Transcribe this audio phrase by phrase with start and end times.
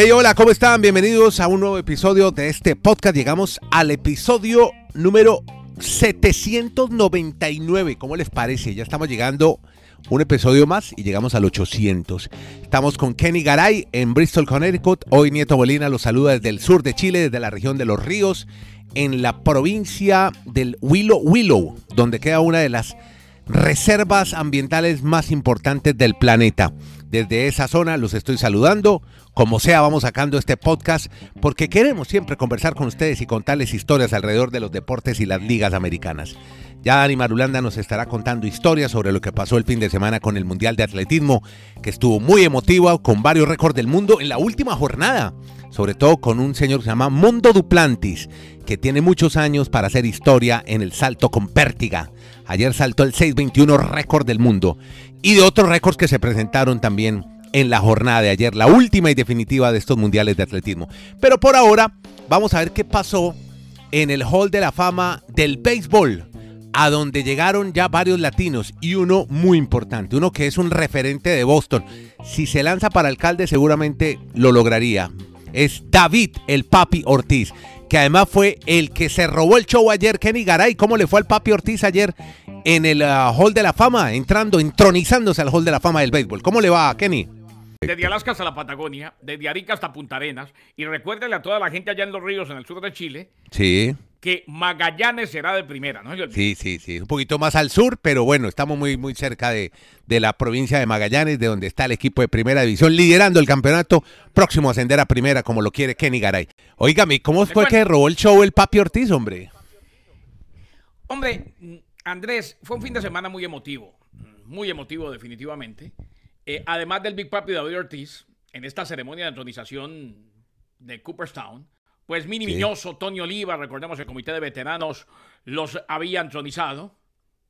[0.00, 0.80] Hey, hola, ¿cómo están?
[0.80, 3.16] Bienvenidos a un nuevo episodio de este podcast.
[3.16, 5.42] Llegamos al episodio número
[5.80, 7.98] 799.
[7.98, 8.76] ¿Cómo les parece?
[8.76, 9.58] Ya estamos llegando
[10.08, 12.30] un episodio más y llegamos al 800.
[12.62, 15.04] Estamos con Kenny Garay en Bristol, Connecticut.
[15.10, 18.04] Hoy Nieto Molina los saluda desde el sur de Chile, desde la región de Los
[18.04, 18.46] Ríos,
[18.94, 22.96] en la provincia del Willow Willow, donde queda una de las
[23.48, 26.72] reservas ambientales más importantes del planeta.
[27.06, 29.02] Desde esa zona los estoy saludando.
[29.32, 34.12] Como sea, vamos sacando este podcast porque queremos siempre conversar con ustedes y contarles historias
[34.12, 36.36] alrededor de los deportes y las ligas americanas.
[36.82, 40.20] Ya Dani Marulanda nos estará contando historias sobre lo que pasó el fin de semana
[40.20, 41.42] con el Mundial de Atletismo,
[41.82, 45.34] que estuvo muy emotivo, con varios récords del mundo en la última jornada,
[45.70, 48.28] sobre todo con un señor que se llama Mondo Duplantis,
[48.64, 52.12] que tiene muchos años para hacer historia en el salto con pértiga.
[52.48, 54.78] Ayer saltó el 621 récord del mundo
[55.22, 59.10] y de otros récords que se presentaron también en la jornada de ayer, la última
[59.10, 60.88] y definitiva de estos mundiales de atletismo.
[61.20, 61.94] Pero por ahora
[62.28, 63.34] vamos a ver qué pasó
[63.92, 66.30] en el Hall de la Fama del béisbol,
[66.72, 71.30] a donde llegaron ya varios latinos y uno muy importante, uno que es un referente
[71.30, 71.84] de Boston.
[72.24, 75.10] Si se lanza para alcalde seguramente lo lograría.
[75.52, 77.52] Es David el Papi Ortiz,
[77.88, 80.74] que además fue el que se robó el show ayer, Kenny Garay.
[80.74, 82.14] ¿Cómo le fue al Papi Ortiz ayer
[82.64, 86.10] en el uh, Hall de la Fama, entrando, entronizándose al Hall de la Fama del
[86.10, 86.42] béisbol?
[86.42, 87.37] ¿Cómo le va, Kenny?
[87.80, 90.52] Desde Alaska hasta la Patagonia, desde Arica hasta Punta Arenas.
[90.76, 93.30] Y recuérdele a toda la gente allá en los ríos, en el sur de Chile,
[93.52, 96.10] Sí, que Magallanes será de primera, ¿no?
[96.32, 96.98] Sí, sí, sí.
[96.98, 99.70] Un poquito más al sur, pero bueno, estamos muy, muy cerca de,
[100.06, 103.46] de la provincia de Magallanes, de donde está el equipo de primera división, liderando el
[103.46, 104.02] campeonato,
[104.34, 106.48] próximo a ascender a primera, como lo quiere Kenny Garay.
[106.78, 109.52] Óigame, ¿cómo fue que robó el show el Papi Ortiz, hombre?
[111.06, 111.54] Hombre,
[112.04, 113.96] Andrés, fue un fin de semana muy emotivo.
[114.46, 115.92] Muy emotivo, definitivamente.
[116.48, 120.16] Eh, además del Big Papi David Ortiz, en esta ceremonia de entronización
[120.78, 121.68] de Cooperstown,
[122.06, 122.54] pues Mini Sí.
[122.54, 125.06] Miñoso, Tony Oliva, recordemos el comité de veteranos
[125.44, 126.96] los había entronizado.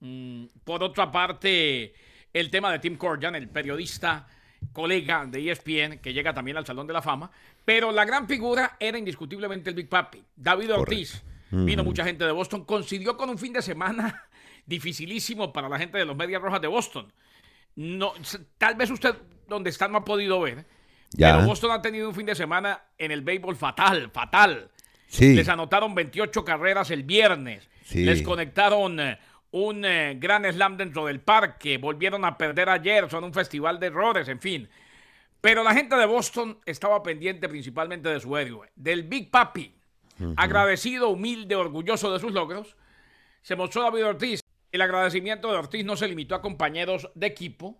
[0.01, 1.95] Mm, por otra parte,
[2.33, 4.27] el tema de Tim Corjan, el periodista
[4.73, 7.31] colega de ESPN, que llega también al Salón de la Fama.
[7.65, 11.23] Pero la gran figura era indiscutiblemente el Big Papi, David Ortiz.
[11.53, 14.25] Vino mucha gente de Boston, coincidió con un fin de semana
[14.67, 17.13] dificilísimo para la gente de los Medias Rojas de Boston.
[17.81, 18.13] No,
[18.59, 19.15] tal vez usted
[19.47, 20.67] donde está no ha podido ver,
[21.13, 21.35] Ya.
[21.37, 24.69] pero Boston ha tenido un fin de semana en el béisbol fatal, fatal.
[25.07, 25.35] Sí.
[25.37, 27.71] Les anotaron 28 carreras el viernes.
[27.85, 28.05] Sí.
[28.05, 29.19] Les conectaron eh,
[29.53, 31.79] un eh, gran slam dentro del parque.
[31.79, 33.09] Volvieron a perder ayer.
[33.09, 34.69] Son un festival de errores, en fin.
[35.41, 39.73] Pero la gente de Boston estaba pendiente principalmente de su héroe, del Big Papi.
[40.37, 42.77] Agradecido, humilde, orgulloso de sus logros.
[43.41, 44.41] Se mostró David Ortiz.
[44.73, 47.79] El agradecimiento de Ortiz no se limitó a compañeros de equipo.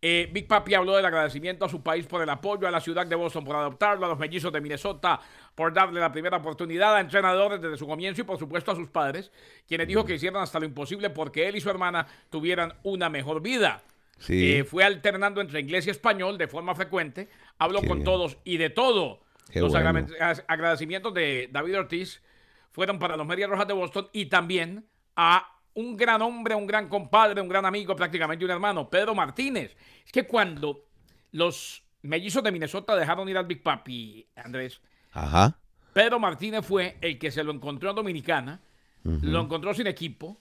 [0.00, 3.04] Eh, Big Papi habló del agradecimiento a su país por el apoyo, a la ciudad
[3.04, 5.20] de Boston por adoptarlo, a los mellizos de Minnesota
[5.56, 8.88] por darle la primera oportunidad, a entrenadores desde su comienzo y por supuesto a sus
[8.88, 9.32] padres,
[9.66, 13.42] quienes dijo que hicieron hasta lo imposible porque él y su hermana tuvieran una mejor
[13.42, 13.82] vida.
[14.18, 14.52] Sí.
[14.52, 18.04] Eh, fue alternando entre inglés y español de forma frecuente, habló Qué con bien.
[18.04, 19.20] todos y de todo.
[19.50, 20.06] Qué los bueno.
[20.46, 22.22] agradecimientos de David Ortiz
[22.70, 24.86] fueron para los Medias Rojas de Boston y también
[25.16, 29.76] a un gran hombre, un gran compadre, un gran amigo, prácticamente un hermano, Pedro Martínez.
[30.04, 30.86] Es que cuando
[31.30, 34.80] los mellizos de Minnesota dejaron ir al Big Papi, Andrés,
[35.12, 35.56] Ajá.
[35.92, 38.60] Pedro Martínez fue el que se lo encontró en Dominicana,
[39.04, 40.40] lo encontró sin equipo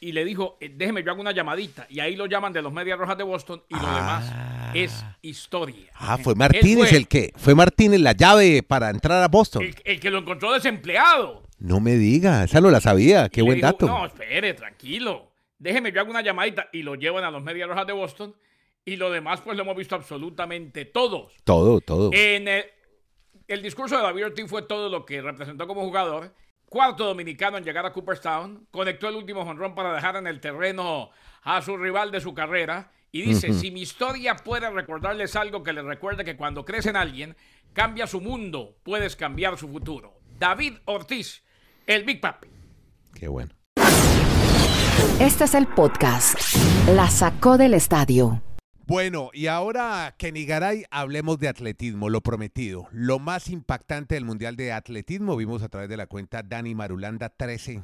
[0.00, 1.86] y le dijo, eh, déjeme, yo hago una llamadita.
[1.88, 4.32] Y ahí lo llaman de los Medias Rojas de Boston y lo demás
[4.74, 5.90] es historia.
[5.94, 9.62] Ah, fue Martínez fue el que, fue Martínez la llave para entrar a Boston.
[9.62, 11.43] el, el que lo encontró desempleado.
[11.64, 13.86] No me diga, esa no la sabía, qué buen dato.
[13.86, 15.32] No, espere, tranquilo.
[15.58, 18.36] Déjeme, yo hago una llamadita y lo llevan a los Medias Rojas de Boston.
[18.84, 21.32] Y lo demás, pues lo hemos visto absolutamente todos.
[21.42, 22.10] Todo, todo.
[22.12, 22.66] En el,
[23.48, 26.34] el discurso de David Ortiz fue todo lo que representó como jugador.
[26.66, 28.66] Cuarto dominicano en llegar a Cooperstown.
[28.70, 31.12] Conectó el último jonrón para dejar en el terreno
[31.44, 32.92] a su rival de su carrera.
[33.10, 36.96] Y dice, si mi historia puede recordarles algo que les recuerde que cuando crees en
[36.96, 37.36] alguien,
[37.72, 40.20] cambia su mundo, puedes cambiar su futuro.
[40.38, 41.42] David Ortiz,
[41.86, 42.48] el Big Papi.
[43.14, 43.52] Qué bueno.
[45.20, 46.38] Este es el podcast.
[46.88, 48.42] La sacó del estadio.
[48.86, 52.86] Bueno, y ahora, Kenny Garay, hablemos de atletismo, lo prometido.
[52.92, 57.30] Lo más impactante del Mundial de Atletismo, vimos a través de la cuenta Dani Marulanda
[57.30, 57.82] 13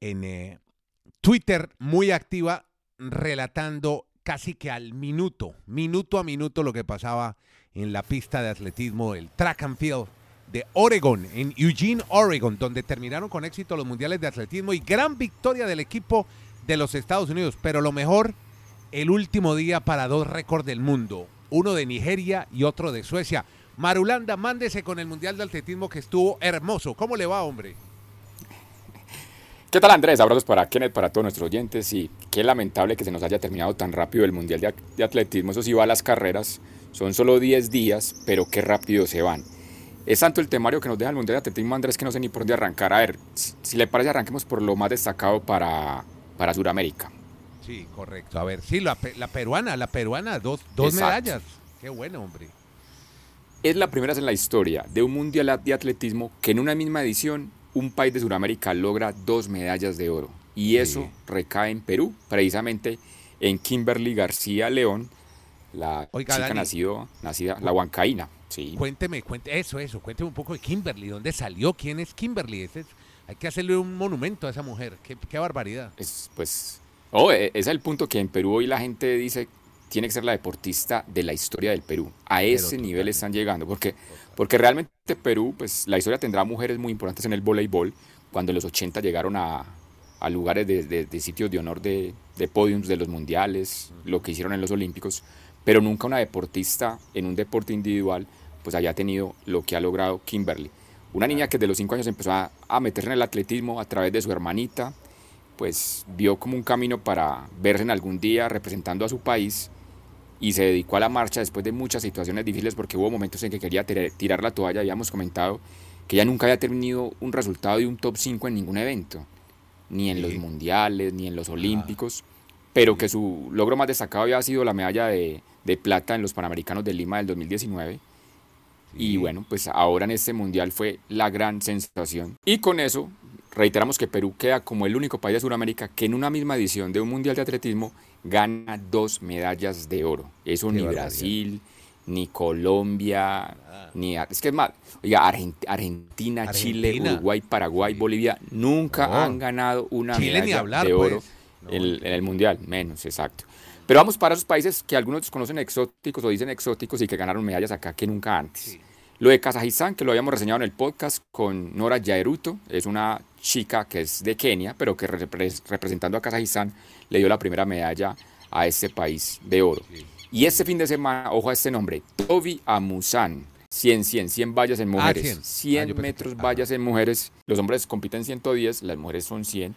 [0.00, 0.58] en eh,
[1.20, 2.66] Twitter, muy activa,
[2.98, 7.36] relatando casi que al minuto, minuto a minuto lo que pasaba
[7.72, 10.08] en la pista de atletismo, el track and field
[10.52, 15.16] de Oregon, en Eugene, Oregon, donde terminaron con éxito los mundiales de atletismo y gran
[15.16, 16.26] victoria del equipo
[16.66, 17.56] de los Estados Unidos.
[17.60, 18.34] Pero lo mejor
[18.92, 23.44] el último día para dos récords del mundo, uno de Nigeria y otro de Suecia.
[23.76, 26.94] Marulanda, mándese con el Mundial de Atletismo que estuvo hermoso.
[26.94, 27.74] ¿Cómo le va, hombre?
[29.70, 30.18] ¿Qué tal Andrés?
[30.18, 33.74] Abrazos para Kenneth, para todos nuestros oyentes y qué lamentable que se nos haya terminado
[33.76, 35.52] tan rápido el Mundial de, Atletismo.
[35.52, 36.60] Eso sí va a las carreras,
[36.90, 39.44] son solo 10 días, pero qué rápido se van.
[40.06, 42.20] Es tanto el temario que nos deja el Mundial de Atletismo, Andrés, que no sé
[42.20, 42.92] ni por dónde arrancar.
[42.92, 46.04] A ver, si, le parece, arranquemos por lo más destacado para,
[46.36, 47.10] para Sudamérica.
[47.64, 48.38] Sí, correcto.
[48.38, 51.42] A ver, sí, la, peruana, la peruana, dos, dos medallas.
[51.80, 52.48] Qué bueno, hombre.
[53.62, 56.74] Es la primera vez en la historia de un Mundial de Atletismo que en una
[56.74, 60.30] misma edición un país de Sudamérica logra dos medallas de oro.
[60.54, 62.98] Y eso recae en Perú, precisamente
[63.38, 65.08] en Kimberly García León,
[65.72, 68.28] la chica nacido, nacida, la huancaína.
[68.50, 68.74] Sí.
[68.76, 71.72] Cuénteme, cuente, eso, eso, cuénteme un poco de Kimberly, ¿dónde salió?
[71.72, 72.68] ¿Quién es Kimberly?
[73.28, 75.92] hay que hacerle un monumento a esa mujer, qué, barbaridad.
[75.96, 76.80] Es, pues,
[77.12, 79.48] oh, ese es el punto que en Perú hoy la gente dice
[79.90, 82.10] tiene que ser la deportista de la historia del Perú.
[82.24, 83.94] A ese nivel están llegando, porque,
[84.36, 87.92] porque realmente Perú, pues la historia tendrá mujeres muy importantes en el voleibol,
[88.32, 89.64] cuando en los 80 llegaron a,
[90.30, 94.60] lugares de, sitios de honor de, de podiums de los mundiales, lo que hicieron en
[94.60, 95.24] los olímpicos,
[95.64, 98.26] pero nunca una deportista en un deporte individual
[98.62, 100.70] pues haya tenido lo que ha logrado Kimberly.
[101.12, 103.84] Una niña que desde los 5 años empezó a, a meterse en el atletismo a
[103.84, 104.92] través de su hermanita,
[105.56, 109.70] pues vio como un camino para verse en algún día representando a su país
[110.40, 113.50] y se dedicó a la marcha después de muchas situaciones difíciles porque hubo momentos en
[113.50, 115.60] que quería tirar la toalla, habíamos comentado
[116.08, 119.24] que ella nunca había tenido un resultado de un top 5 en ningún evento,
[119.90, 122.24] ni en los mundiales, ni en los olímpicos,
[122.72, 126.32] pero que su logro más destacado había sido la medalla de, de plata en los
[126.32, 128.00] Panamericanos de Lima del 2019.
[128.94, 132.36] Y bueno, pues ahora en este mundial fue la gran sensación.
[132.44, 133.08] Y con eso
[133.52, 136.92] reiteramos que Perú queda como el único país de Sudamérica que en una misma edición
[136.92, 137.92] de un mundial de atletismo
[138.24, 140.30] gana dos medallas de oro.
[140.44, 141.60] Eso ni Brasil,
[142.06, 143.90] ni Colombia, ah.
[143.94, 144.16] ni...
[144.16, 144.70] Es que es más,
[145.02, 151.22] oiga, Argentina, Chile, Uruguay, Paraguay, Bolivia, nunca han ganado una medalla de oro
[151.62, 151.74] pues.
[151.74, 153.44] en, el Mundial, menos, exacto.
[153.90, 157.44] Pero vamos para esos países que algunos conocen exóticos o dicen exóticos y que ganaron
[157.44, 158.78] medallas acá que nunca antes.
[159.18, 163.20] Lo de Kazajistán, que lo habíamos reseñado en el podcast con Nora Yaeruto, es una
[163.40, 166.72] chica que es de Kenia, pero que representando a Kazajistán
[167.08, 168.14] le dio la primera medalla
[168.52, 169.82] a este país de oro.
[170.30, 173.44] Y este fin de semana, ojo a este nombre, Toby Amusan.
[173.70, 175.40] 100, 100, 100 vallas en ah, mujeres.
[175.42, 177.32] 100, ah, metros vallas en mujeres.
[177.44, 179.74] Los hombres compiten 110, las mujeres son 100.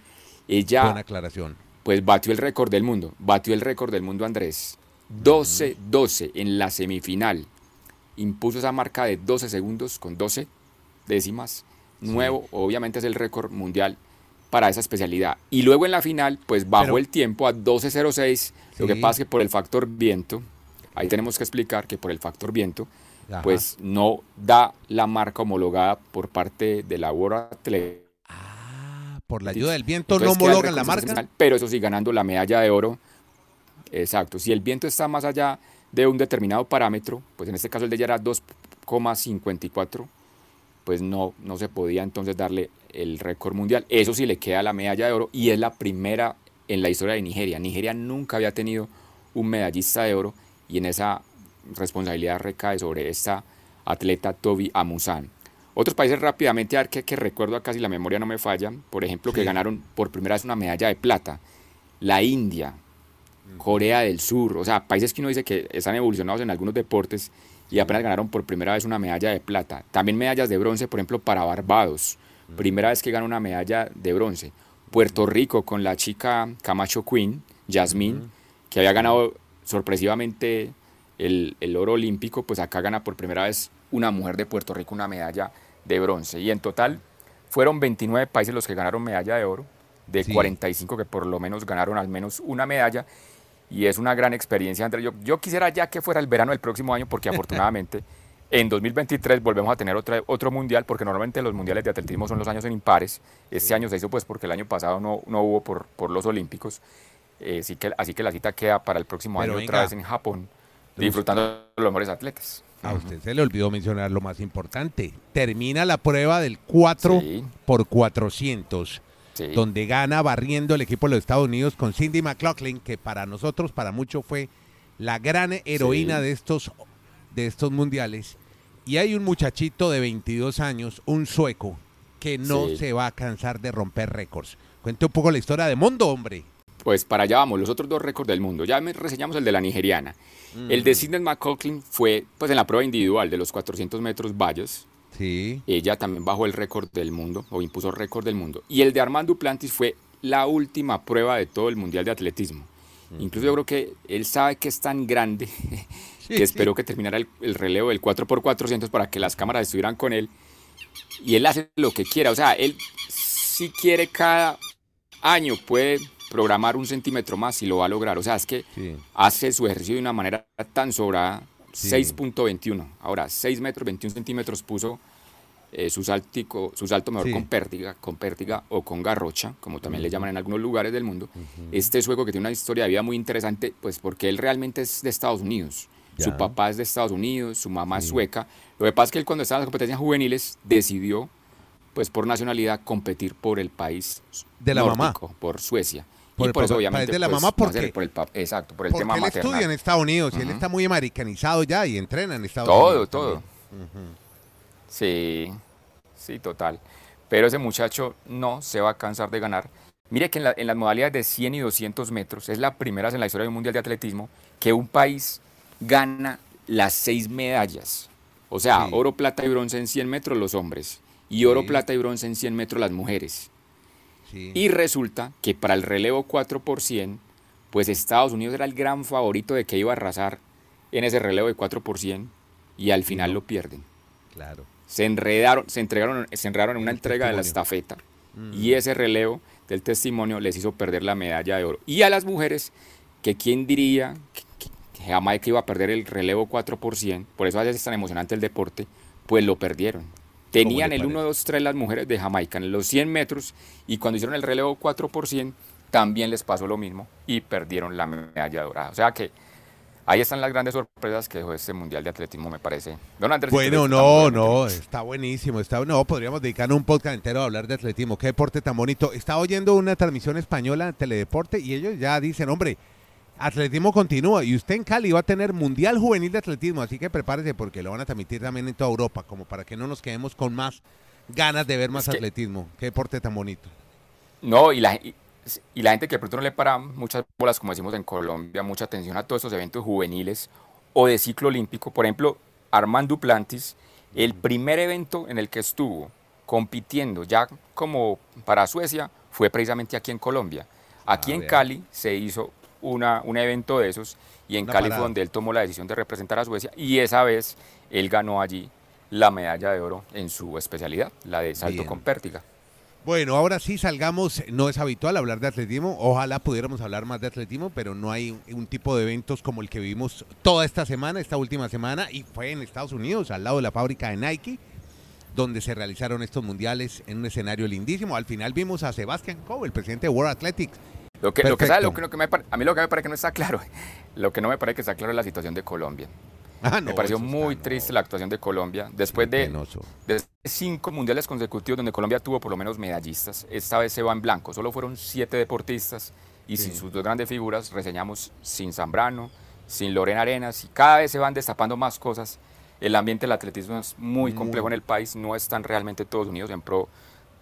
[0.47, 1.72] Ella, Buena aclaración.
[1.83, 3.13] Pues batió el récord del mundo.
[3.19, 4.77] Batió el récord del mundo, Andrés.
[5.23, 7.45] 12-12 en la semifinal
[8.15, 10.47] impuso esa marca de 12 segundos con 12
[11.07, 11.65] décimas.
[12.01, 13.97] Nuevo, obviamente es el récord mundial
[14.49, 15.37] para esa especialidad.
[15.49, 18.53] Y luego en la final, pues bajó el tiempo a 12.06.
[18.77, 20.43] Lo que pasa es que por el factor viento,
[20.95, 22.87] ahí tenemos que explicar que por el factor viento,
[23.41, 28.03] pues no da la marca homologada por parte de la World Athletics.
[28.27, 28.62] Ah,
[29.27, 31.27] por la ayuda del viento no homologan la marca.
[31.37, 32.99] Pero eso sí, ganando la medalla de oro.
[33.91, 34.39] Exacto.
[34.39, 35.59] Si el viento está más allá
[35.91, 40.07] de un determinado parámetro, pues en este caso el de ella era 2,54,
[40.83, 43.85] pues no, no se podía entonces darle el récord mundial.
[43.89, 46.35] Eso sí le queda la medalla de oro y es la primera
[46.67, 47.59] en la historia de Nigeria.
[47.59, 48.87] Nigeria nunca había tenido
[49.33, 50.33] un medallista de oro
[50.67, 51.21] y en esa
[51.75, 53.43] responsabilidad recae sobre esta
[53.85, 55.29] atleta Toby Amusan.
[55.75, 58.71] Otros países rápidamente, a ver que, que recuerdo acá si la memoria no me falla,
[58.89, 61.39] por ejemplo, que ganaron por primera vez una medalla de plata.
[61.99, 62.75] La India,
[63.57, 67.31] Corea del Sur, o sea, países que uno dice que están evolucionados en algunos deportes
[67.71, 69.83] y apenas ganaron por primera vez una medalla de plata.
[69.91, 72.17] También medallas de bronce, por ejemplo, para Barbados.
[72.55, 74.51] Primera vez que gana una medalla de bronce.
[74.91, 78.21] Puerto Rico con la chica Camacho Queen, Jasmine,
[78.69, 80.71] que había ganado sorpresivamente
[81.17, 84.93] el, el, oro olímpico, pues acá gana por primera vez una mujer de Puerto Rico
[84.93, 85.51] una medalla
[85.85, 86.39] de bronce.
[86.39, 86.99] Y en total
[87.49, 89.65] fueron 29 países los que ganaron medalla de oro,
[90.07, 93.05] de 45 que por lo menos ganaron al menos una medalla
[93.69, 95.03] y es una gran experiencia, Andrés.
[95.03, 98.03] Yo, yo quisiera ya que fuera el verano del próximo año, porque afortunadamente
[98.51, 102.37] en 2023 volvemos a tener otra, otro mundial, porque normalmente los mundiales de atletismo son
[102.37, 103.19] los años en impares.
[103.49, 106.25] Este año se hizo pues porque el año pasado no, no hubo por, por los
[106.27, 106.81] Olímpicos.
[107.39, 110.03] Eh, así, que, así que la cita queda para el próximo año otra vez en
[110.03, 110.47] Japón,
[110.95, 112.63] disfrutando de los mejores atletas.
[112.83, 115.13] A usted se le olvidó mencionar lo más importante.
[115.31, 117.21] Termina la prueba del 4
[117.65, 119.01] por 400
[119.55, 123.71] donde gana barriendo el equipo de los Estados Unidos con Cindy McLaughlin, que para nosotros,
[123.71, 124.49] para mucho, fue
[124.97, 126.71] la gran heroína de, estos,
[127.33, 128.37] de estos mundiales.
[128.85, 131.77] Y hay un muchachito de 22 años, un sueco,
[132.19, 134.57] que no se va a cansar de romper récords.
[134.81, 136.43] Cuente un poco la historia de Mondo, hombre.
[136.83, 138.65] Pues para allá vamos, los otros dos récords del mundo.
[138.65, 140.15] Ya reseñamos el de la nigeriana.
[140.69, 140.95] El de mm.
[140.95, 144.85] Sidney McCauley fue pues en la prueba individual de los 400 metros valles.
[145.17, 145.61] Sí.
[145.65, 148.63] Ella también bajó el récord del mundo o impuso récord del mundo.
[148.67, 152.65] Y el de Armando Duplantis fue la última prueba de todo el Mundial de Atletismo.
[153.19, 155.47] Incluso yo creo que él sabe que es tan grande
[156.27, 160.29] que esperó que terminara el, relevo del 4x400 para que las cámaras estuvieran con él.
[161.23, 162.31] Y él hace lo que quiera.
[162.31, 162.75] O sea, él
[163.09, 164.57] si quiere cada
[165.21, 165.99] año puede
[166.33, 168.17] programar un centímetro más y lo va a lograr.
[168.17, 168.65] O sea, es que
[169.13, 171.43] hace su ejercicio de una manera tan sobrada.
[171.73, 172.85] 6.21.
[173.01, 174.99] Ahora, 6 metros 21 centímetros puso
[175.71, 180.01] eh, su, saltico, su salto mejor con pértiga, con pértiga o con garrocha, como también
[180.03, 181.29] le llaman en algunos lugares del mundo.
[181.71, 185.01] Este sueco que tiene una historia de vida muy interesante, pues porque él realmente es
[185.03, 185.87] de Estados Unidos.
[186.17, 188.47] Su papá es de Estados Unidos, su mamá es sueca.
[188.79, 191.29] Lo que pasa es que él cuando estaba en las competencias juveniles decidió,
[191.93, 194.23] pues por nacionalidad, competir por el país
[194.59, 196.05] de la mamá, por Suecia.
[196.35, 198.93] Por y por eso, obviamente, de la pues, mamá porque, por el, exacto, por el
[198.93, 202.45] tema él estudia en Estados Unidos y él está muy americanizado ya y entrena en
[202.45, 203.09] Estados Unidos.
[203.09, 203.43] Todo, todo.
[204.89, 205.51] Sí,
[206.15, 206.79] sí, total.
[207.29, 209.69] Pero ese muchacho no se va a cansar de ganar.
[210.09, 213.19] Mire que en, las modalidades de 100 y 200 metros es la primera vez en
[213.19, 215.41] la historia del Mundial de Atletismo que un país
[215.79, 218.09] gana las seis medallas.
[218.49, 221.97] O sea, oro, plata y bronce en 100 metros los hombres y oro, plata y
[221.97, 223.49] bronce en 100 metros las mujeres.
[224.31, 227.19] Y resulta que para el relevo 4 por 100,
[227.69, 230.39] pues Estados Unidos era el gran favorito de que iba a arrasar
[230.91, 232.29] en ese relevo de 4 por 100
[232.77, 233.83] y al final lo pierden.
[234.33, 237.97] Claro se enredaron, se entregaron, se enredaron en una entrega de la estafeta
[238.35, 238.53] mm.
[238.53, 241.79] y ese relevo del testimonio les hizo perder la medalla de oro.
[241.87, 242.71] Y a las mujeres,
[243.23, 244.43] que quién diría que,
[245.03, 246.95] Jamaica iba a perder el relevo 4 por
[247.35, 248.85] por eso a veces es tan emocionante el deporte,
[249.25, 250.03] pues lo perdieron.
[250.53, 253.53] Tenían el 1, 2, 3 las mujeres de Jamaica en los 100 metros
[253.87, 255.27] y cuando hicieron el relevo 4 por
[255.89, 258.89] también les pasó lo mismo y perdieron la medalla dorada.
[258.89, 259.31] O sea que
[260.05, 262.97] Ahí están las grandes sorpresas que dejó este Mundial de Atletismo, me parece.
[263.19, 263.53] Don Andrés.
[263.53, 265.61] Bueno, no, no, está buenísimo.
[265.61, 268.17] Está, no, podríamos dedicar un podcast entero a hablar de atletismo.
[268.17, 269.13] Qué deporte tan bonito.
[269.13, 272.77] Estaba oyendo una transmisión española en Teledeporte y ellos ya dicen, hombre,
[273.37, 277.09] atletismo continúa y usted en Cali va a tener Mundial Juvenil de Atletismo, así que
[277.09, 280.01] prepárese porque lo van a transmitir también en toda Europa, como para que no nos
[280.01, 280.81] quedemos con más
[281.29, 282.67] ganas de ver más atletismo.
[282.77, 283.69] Qué deporte tan bonito.
[284.41, 287.71] No, y la, y la gente que de pronto no le para muchas bolas, como
[287.71, 290.49] decimos en Colombia, mucha atención a todos estos eventos juveniles
[290.93, 291.91] o de ciclo olímpico.
[291.91, 292.37] Por ejemplo,
[292.71, 293.75] Armand Duplantis,
[294.15, 296.11] el primer evento en el que estuvo
[296.45, 300.67] compitiendo ya como para Suecia fue precisamente aquí en Colombia.
[301.05, 302.51] Aquí en Cali se hizo
[302.83, 305.95] una, un evento de esos y en Cali fue donde él tomó la decisión de
[305.95, 307.57] representar a Suecia y esa vez
[307.89, 308.69] él ganó allí
[309.09, 312.43] la medalla de oro en su especialidad, la de salto con pértiga.
[313.05, 317.27] Bueno, ahora sí salgamos, no es habitual hablar de atletismo, ojalá pudiéramos hablar más de
[317.27, 321.19] atletismo, pero no hay un, tipo de eventos como el que vivimos toda esta semana,
[321.19, 324.57] esta última semana, y fue en Estados Unidos, al lado de la fábrica de Nike,
[325.35, 328.15] donde se realizaron estos mundiales en un escenario lindísimo.
[328.15, 330.79] Al final vimos a Sebastian Coe, el presidente de World Athletics.
[331.23, 333.15] Lo que, lo que, lo que, me, a mí lo que me parece que no
[333.15, 333.61] está claro,
[334.17, 336.09] lo que no me parece que está claro es la situación de Colombia.
[336.61, 338.89] Ah, me pareció muy triste la actuación de Colombia.
[338.91, 339.49] Después de,
[340.43, 344.21] cinco mundiales consecutivos donde Colombia tuvo por lo menos medallistas, esta vez se va en
[344.21, 344.53] blanco.
[344.53, 346.11] Solo fueron siete deportistas
[346.45, 349.31] y sin sus dos grandes figuras, reseñamos sin Zambrano,
[349.65, 352.37] sin Lorena Arenas, y cada vez se van destapando más cosas.
[352.81, 356.49] El ambiente del atletismo es muy complejo en el país, no están realmente todos unidos
[356.49, 356.89] en pro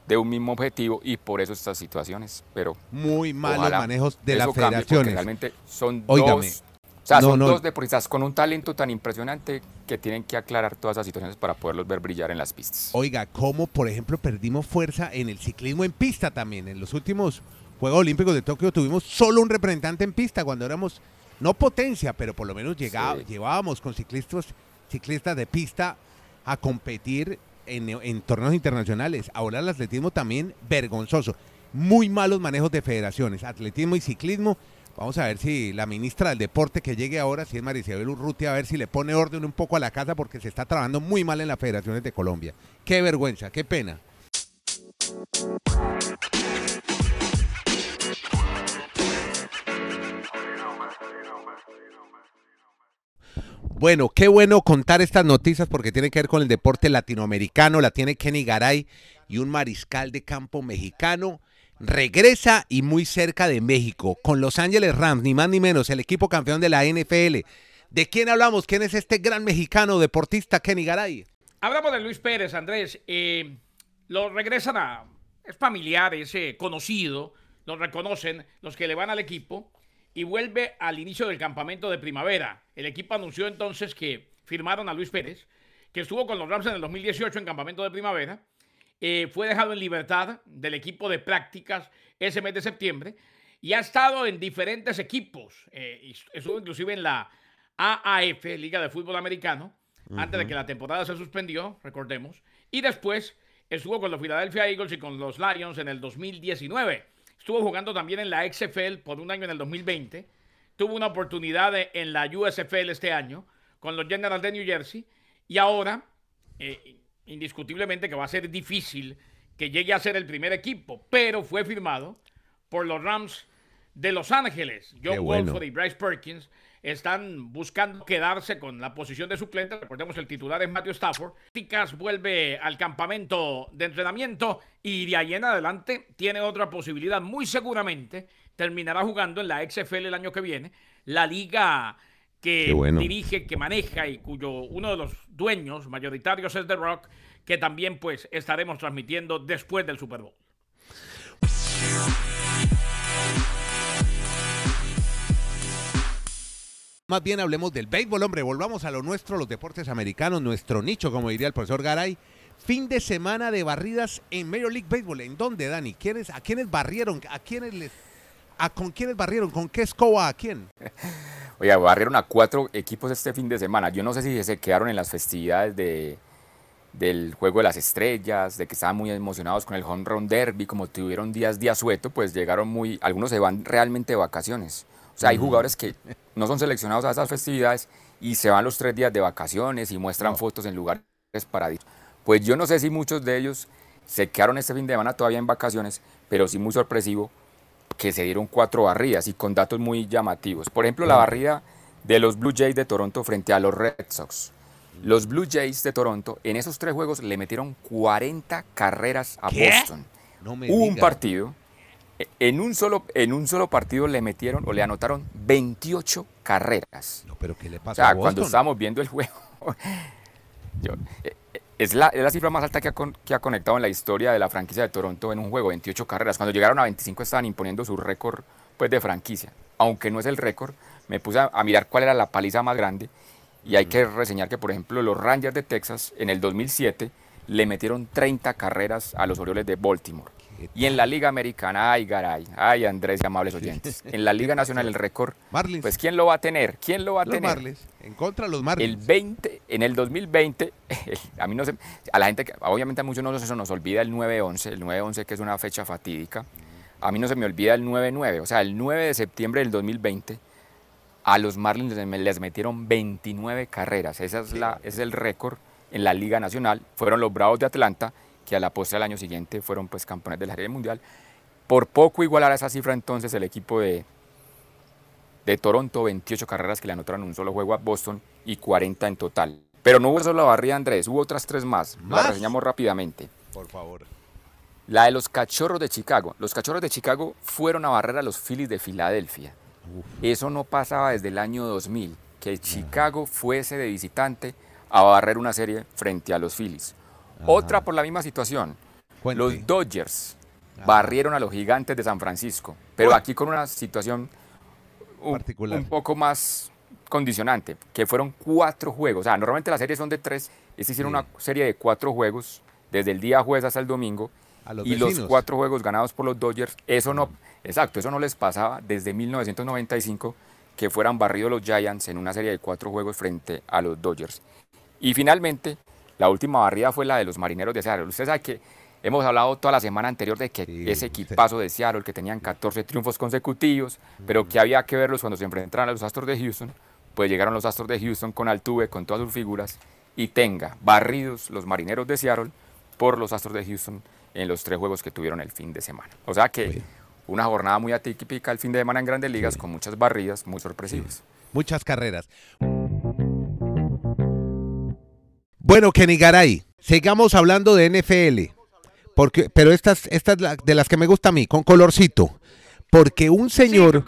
[0.07, 2.43] de un mismo objetivo y por eso estas situaciones.
[2.53, 5.13] Pero muy malos manejos de las federaciones.
[5.13, 6.63] Realmente son dos
[7.03, 10.95] o sea, son dos deportistas con un talento tan impresionante que tienen que aclarar todas
[10.95, 12.91] esas situaciones para poderlos ver brillar en las pistas.
[12.93, 16.67] Oiga, ¿cómo, por ejemplo, perdimos fuerza en el ciclismo en pista también?
[16.67, 17.41] En los últimos
[17.79, 21.01] Juegos Olímpicos de Tokio tuvimos solo un representante en pista cuando éramos,
[21.39, 24.45] no potencia, pero por lo menos llevábamos con ciclistas,
[24.87, 25.97] ciclistas de pista
[26.45, 29.31] a competir en, torneos internacionales.
[29.33, 31.35] Ahora el atletismo también vergonzoso.
[31.73, 34.57] Muy malos manejos de federaciones, atletismo y ciclismo
[34.97, 38.51] Vamos a ver si la ministra del Deporte que llegue ahora, si es Maricel Urrutia,
[38.51, 40.99] a ver si le pone orden un poco a la casa porque se está trabajando
[40.99, 42.53] muy mal en las federaciones de Colombia.
[42.83, 43.99] Qué vergüenza, qué pena.
[53.81, 57.81] Bueno, qué bueno contar estas noticias porque tiene que ver con el deporte latinoamericano.
[57.81, 58.85] La tiene Kenny Garay
[59.27, 61.41] y un mariscal de campo mexicano
[61.79, 65.99] regresa y muy cerca de México, con Los Ángeles Rams, ni más ni menos, el
[65.99, 67.39] equipo campeón de la NFL.
[67.89, 68.67] ¿De quién hablamos?
[68.67, 71.25] ¿Quién es este gran mexicano deportista Kenny Garay?
[71.59, 73.01] Hablamos de Luis Pérez, Andrés.
[73.07, 73.57] Eh,
[74.09, 75.05] lo regresan a...
[75.43, 77.33] Es familiar, es conocido.
[77.65, 79.71] lo reconocen los que le van al equipo
[80.13, 82.63] y vuelve al inicio del campamento de primavera.
[82.75, 85.47] El equipo anunció entonces que firmaron a Luis Pérez,
[85.91, 88.43] que estuvo con los Rams en el 2018 en campamento de primavera.
[88.99, 91.89] Eh, fue dejado en libertad del equipo de prácticas
[92.19, 93.15] ese mes de septiembre
[93.61, 95.65] y ha estado en diferentes equipos.
[95.71, 97.29] Eh, estuvo inclusive en la
[97.77, 99.75] AAF, Liga de Fútbol Americano,
[100.17, 102.43] antes de que la temporada se suspendió, recordemos.
[102.69, 103.37] Y después
[103.69, 107.05] estuvo con los Philadelphia Eagles y con los Lions en el 2019.
[107.41, 110.27] Estuvo jugando también en la XFL por un año en el 2020.
[110.75, 113.47] Tuvo una oportunidad en la USFL este año
[113.79, 115.07] con los Generals de New Jersey.
[115.47, 116.05] Y ahora,
[116.59, 119.17] eh, indiscutiblemente que va a ser difícil
[119.57, 122.21] que llegue a ser el primer equipo, pero fue firmado
[122.69, 123.47] por los Rams
[123.95, 124.95] de Los Ángeles.
[125.03, 126.47] John Wolford y Bryce Perkins
[126.83, 129.79] están buscando quedarse con la posición de suplente.
[129.79, 131.33] Recordemos, el titular es Matthew Stafford.
[131.51, 137.21] Ticas vuelve al campamento de entrenamiento y de ahí en adelante tiene otra posibilidad.
[137.21, 140.71] Muy seguramente terminará jugando en la XFL el año que viene,
[141.05, 141.97] la liga
[142.41, 147.07] que dirige, que maneja y cuyo uno de los dueños mayoritarios es The Rock,
[147.45, 150.33] que también pues estaremos transmitiendo después del Super Bowl.
[157.11, 158.41] Más bien hablemos del béisbol, hombre.
[158.41, 162.17] Volvamos a lo nuestro, los deportes americanos, nuestro nicho, como diría el profesor Garay.
[162.57, 165.19] Fin de semana de barridas en Major League Baseball.
[165.19, 165.93] ¿En dónde, Dani?
[165.93, 167.19] ¿Quiénes, ¿A quiénes barrieron?
[167.29, 167.91] ¿A quiénes les,
[168.57, 169.51] a, ¿Con quiénes barrieron?
[169.51, 170.29] ¿Con qué escoba?
[170.29, 170.69] ¿A quién?
[171.59, 173.89] Oiga, barrieron a cuatro equipos este fin de semana.
[173.89, 176.17] Yo no sé si se quedaron en las festividades de,
[176.93, 180.65] del Juego de las Estrellas, de que estaban muy emocionados con el Home Run Derby,
[180.65, 184.85] como tuvieron días día sueto, pues llegaron muy, algunos se van realmente de vacaciones.
[185.21, 185.93] Sea, hay jugadores que
[186.33, 187.87] no son seleccionados a esas festividades
[188.19, 191.03] y se van los tres días de vacaciones y muestran fotos en lugares
[191.51, 191.93] paradisíacos.
[192.23, 193.67] Pues yo no sé si muchos de ellos
[194.07, 197.29] se quedaron este fin de semana todavía en vacaciones, pero sí muy sorpresivo
[197.99, 200.71] que se dieron cuatro barridas y con datos muy llamativos.
[200.71, 201.61] Por ejemplo, la barrida
[202.03, 204.53] de los Blue Jays de Toronto frente a los Red Sox.
[205.03, 210.03] Los Blue Jays de Toronto en esos tres juegos le metieron 40 carreras a Boston.
[210.41, 211.53] No un partido
[212.39, 217.23] en un, solo, en un solo partido le metieron o le anotaron 28 carreras.
[217.27, 218.03] No, pero ¿qué le pasa?
[218.03, 219.31] O sea, cuando estábamos viendo el juego,
[221.23, 221.35] eh,
[221.77, 222.93] es, la, es, la, cifra más alta que ha,
[223.25, 226.07] que ha, conectado en la historia de la franquicia de Toronto en un juego, 28
[226.07, 226.37] carreras.
[226.37, 228.43] Cuando llegaron a 25 estaban imponiendo su récord
[228.77, 229.51] pues, de franquicia.
[229.77, 230.73] Aunque no es el récord,
[231.07, 233.09] me puse a, a, mirar cuál era la paliza más grande
[233.65, 237.11] y hay que reseñar que, por ejemplo, los Rangers de Texas en el 2007
[237.47, 240.31] le metieron 30 carreras a los Orioles de Baltimore.
[240.73, 244.03] Y en la Liga Americana, ay, garay, ay, Andrés y amables oyentes.
[244.05, 245.33] En la Liga Nacional el récord,
[245.81, 246.77] pues ¿quién lo va a tener?
[246.77, 247.55] ¿Quién lo va a los tener?
[247.55, 248.89] Marlins, en contra de los Marlins.
[248.89, 250.73] El 20, en el 2020,
[251.39, 251.75] a mí no sé,
[252.11, 255.33] a la gente, obviamente a muchos no se nos olvida el 9-11, el 9-11 que
[255.33, 256.45] es una fecha fatídica.
[256.99, 259.71] A mí no se me olvida el 9-9, o sea, el 9 de septiembre del
[259.71, 260.39] 2020
[261.23, 264.19] a los Marlins les metieron 29 carreras.
[264.21, 265.57] Esa es la, es el récord
[265.91, 266.81] en la Liga Nacional.
[266.95, 268.13] Fueron los Bravos de Atlanta
[268.51, 270.99] que a la postre del año siguiente fueron pues campeones de la Serie Mundial.
[271.67, 274.03] Por poco igualar a esa cifra entonces el equipo de,
[275.45, 279.15] de Toronto, 28 carreras que le anotaron un solo juego a Boston y 40 en
[279.15, 279.61] total.
[279.81, 281.97] Pero no hubo solo la barrida Andrés, hubo otras tres más.
[282.01, 282.23] ¿Más?
[282.23, 283.29] Las reseñamos rápidamente.
[283.53, 284.01] Por favor.
[284.87, 286.35] La de los cachorros de Chicago.
[286.37, 289.53] Los cachorros de Chicago fueron a barrer a los Phillies de Filadelfia.
[290.21, 294.55] Eso no pasaba desde el año 2000, que Chicago fuese de visitante
[294.89, 296.95] a barrer una serie frente a los Phillies.
[297.45, 298.75] Otra por la misma situación.
[299.23, 300.35] Los Dodgers
[300.85, 304.29] barrieron a los gigantes de San Francisco, pero aquí con una situación
[305.21, 306.71] un, poco más
[307.07, 309.21] condicionante, que fueron cuatro juegos.
[309.21, 312.61] O sea, normalmente las series son de tres, es hicieron una serie de cuatro juegos
[312.91, 314.31] desde el día jueves hasta el domingo.
[314.83, 317.29] y los cuatro juegos ganados por los Dodgers, eso no,
[317.63, 320.35] exacto, eso no les pasaba desde 1995
[320.75, 324.41] que fueran barridos los Giants en una serie de cuatro juegos frente a los Dodgers.
[324.99, 325.77] Y finalmente,
[326.21, 328.05] la última barrida fue la de los marineros de Seattle.
[328.05, 328.61] Usted sabe que
[329.01, 332.83] hemos hablado toda la semana anterior de que ese equipazo de Seattle, que tenían 14
[332.83, 336.71] triunfos consecutivos, pero que había que verlos cuando se enfrentaran a los Astros de Houston,
[337.15, 339.79] pues llegaron los Astros de Houston con Altuve, con todas sus figuras,
[340.15, 342.51] y tenga barridos los marineros de Seattle
[342.97, 344.03] por los Astros de Houston
[344.35, 346.11] en los tres juegos que tuvieron el fin de semana.
[346.25, 346.83] O sea que
[347.25, 350.59] una jornada muy atípica el fin de semana en grandes ligas, con muchas barridas muy
[350.59, 351.23] sorpresivas.
[351.51, 352.29] Muchas carreras.
[355.71, 358.53] Bueno, Kenny Garay, sigamos hablando de NFL.
[359.15, 362.41] Porque, pero estas, estas de las que me gusta a mí, con colorcito.
[362.89, 364.03] Porque un señor.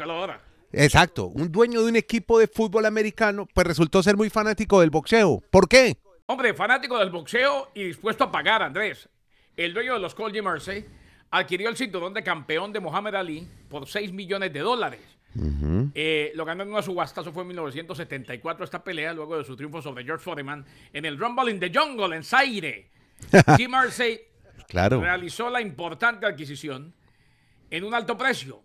[0.73, 4.89] exacto, un dueño de un equipo de fútbol americano, pues resultó ser muy fanático del
[4.89, 5.41] boxeo.
[5.49, 5.95] ¿Por qué?
[6.26, 9.08] Hombre, fanático del boxeo y dispuesto a pagar, Andrés.
[9.56, 10.86] El dueño de los Colts de Mercy
[11.32, 14.99] adquirió el cinturón de campeón de Muhammad Ali por 6 millones de dólares.
[15.96, 19.56] Eh, lo ganó en una subasta, eso fue en 1974 esta pelea, luego de su
[19.56, 22.89] triunfo sobre George Foreman en el Rumble in the Jungle en Zaire.
[23.58, 23.72] Jim
[24.67, 25.02] Claro.
[25.02, 26.93] realizó la importante adquisición
[27.69, 28.62] en un alto precio.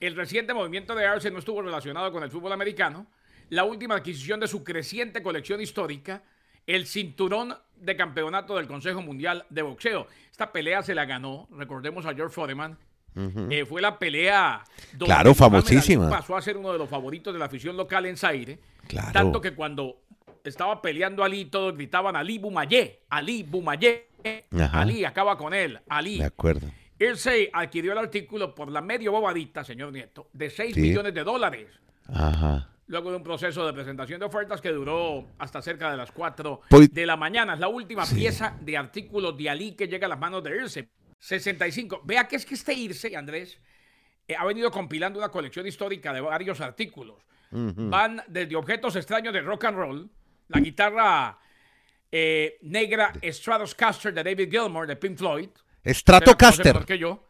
[0.00, 3.06] El reciente movimiento de Arce no estuvo relacionado con el fútbol americano.
[3.50, 6.22] La última adquisición de su creciente colección histórica,
[6.66, 10.06] el cinturón de campeonato del Consejo Mundial de Boxeo.
[10.30, 12.78] Esta pelea se la ganó, recordemos a George Foreman.
[13.14, 16.08] Eh, fue la pelea donde Claro, famosísima.
[16.08, 18.58] Pasó a ser uno de los favoritos de la afición local en Zaire.
[18.88, 19.12] Claro.
[19.12, 20.02] Tanto que cuando
[20.44, 24.08] estaba peleando Ali, todos gritaban Ali Bumayé, Ali Bumayé,
[24.58, 24.80] Ajá.
[24.80, 26.18] Ali acaba con él, Ali.
[26.18, 26.68] De acuerdo.
[26.98, 30.80] Irse adquirió el artículo por la medio bobadita, señor Nieto, de 6 Sí.
[30.80, 31.66] millones de dólares.
[32.08, 32.68] Ajá.
[32.86, 36.60] Luego de un proceso de presentación de ofertas que duró hasta cerca de las 4
[36.68, 37.54] Pues- de la mañana.
[37.54, 40.88] Es la última pieza de artículos de Ali que llega a las manos de Irse.
[41.22, 42.02] 65.
[42.04, 43.56] Vea que es que este Irse, Andrés,
[44.26, 47.22] eh, ha venido compilando una colección histórica de varios artículos.
[47.52, 50.10] Van desde objetos extraños de rock and roll,
[50.48, 51.38] la guitarra
[52.10, 55.50] eh, negra Stratocaster de David Gilmour de Pink Floyd.
[55.86, 56.66] Stratocaster.
[56.74, 57.28] mejor que yo,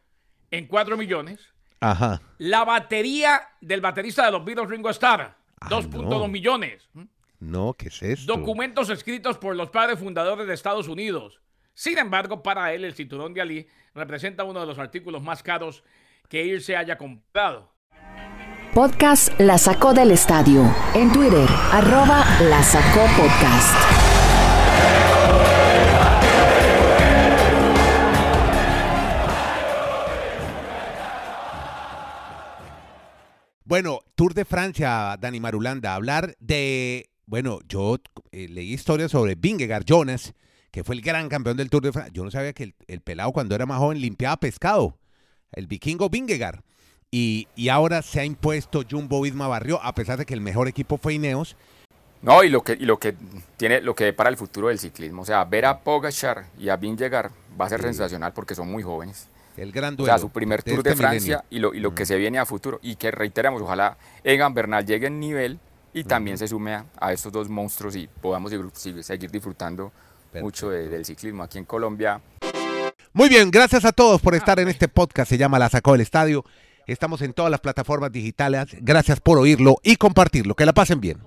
[0.51, 1.41] en 4 millones.
[1.81, 2.23] Ajá.
[2.39, 6.29] La batería del baterista de los Beatles, Ringo Starr, Ah, 2.2 no.
[6.29, 6.89] millones.
[7.41, 8.37] No, ¿qué es esto?
[8.37, 11.42] Documentos escritos por los padres fundadores de Estados Unidos.
[11.75, 15.83] Sin embargo, para él, el cinturón de Ali representa uno de los artículos más caros
[16.29, 17.73] que irse haya comprado.
[18.75, 20.65] Podcast La Sacó del Estadio.
[20.95, 23.75] En Twitter, arroba La Sacó Podcast.
[33.65, 37.97] Bueno, Tour de Francia, Dani Marulanda, hablar de, bueno, yo
[38.31, 40.35] eh, leí historias sobre Vingegaard Jonas,
[40.73, 42.13] que fue el gran campeón del Tour de Francia.
[42.13, 44.99] Yo no sabía que el, el pelado cuando era más joven limpiaba pescado,
[45.53, 46.61] el vikingo Vingegaard.
[47.11, 50.67] Y, y ahora se ha impuesto Jumbo Visma Barrio, a pesar de que el mejor
[50.67, 51.57] equipo fue Ineos.
[52.23, 53.15] No, y lo que, y lo que
[53.59, 55.23] tiene, lo que para el futuro del ciclismo.
[55.23, 57.31] O sea, ver a Pogachar y a Vingegaard
[57.61, 59.29] va a ser sensacional porque son muy jóvenes.
[59.59, 60.13] El gran O duelo.
[60.13, 61.51] sea, su primer Tour de, este Francia milenio.
[61.51, 62.79] y lo, y lo que se viene a futuro.
[62.83, 65.59] Y que reiteremos, ojalá Egan Bernal llegue en nivel
[65.93, 68.51] y también se sume a, a estos dos monstruos y podamos
[69.03, 69.93] seguir disfrutando
[70.41, 72.21] mucho de- del ciclismo aquí en Colombia.
[73.13, 75.29] Muy bien, gracias a todos por estar en este podcast.
[75.29, 76.45] Se llama La Sacó del Estadio.
[76.87, 78.67] Estamos en todas las plataformas digitales.
[78.81, 80.55] Gracias por oírlo y compartirlo.
[80.55, 81.19] Que la pasen bien.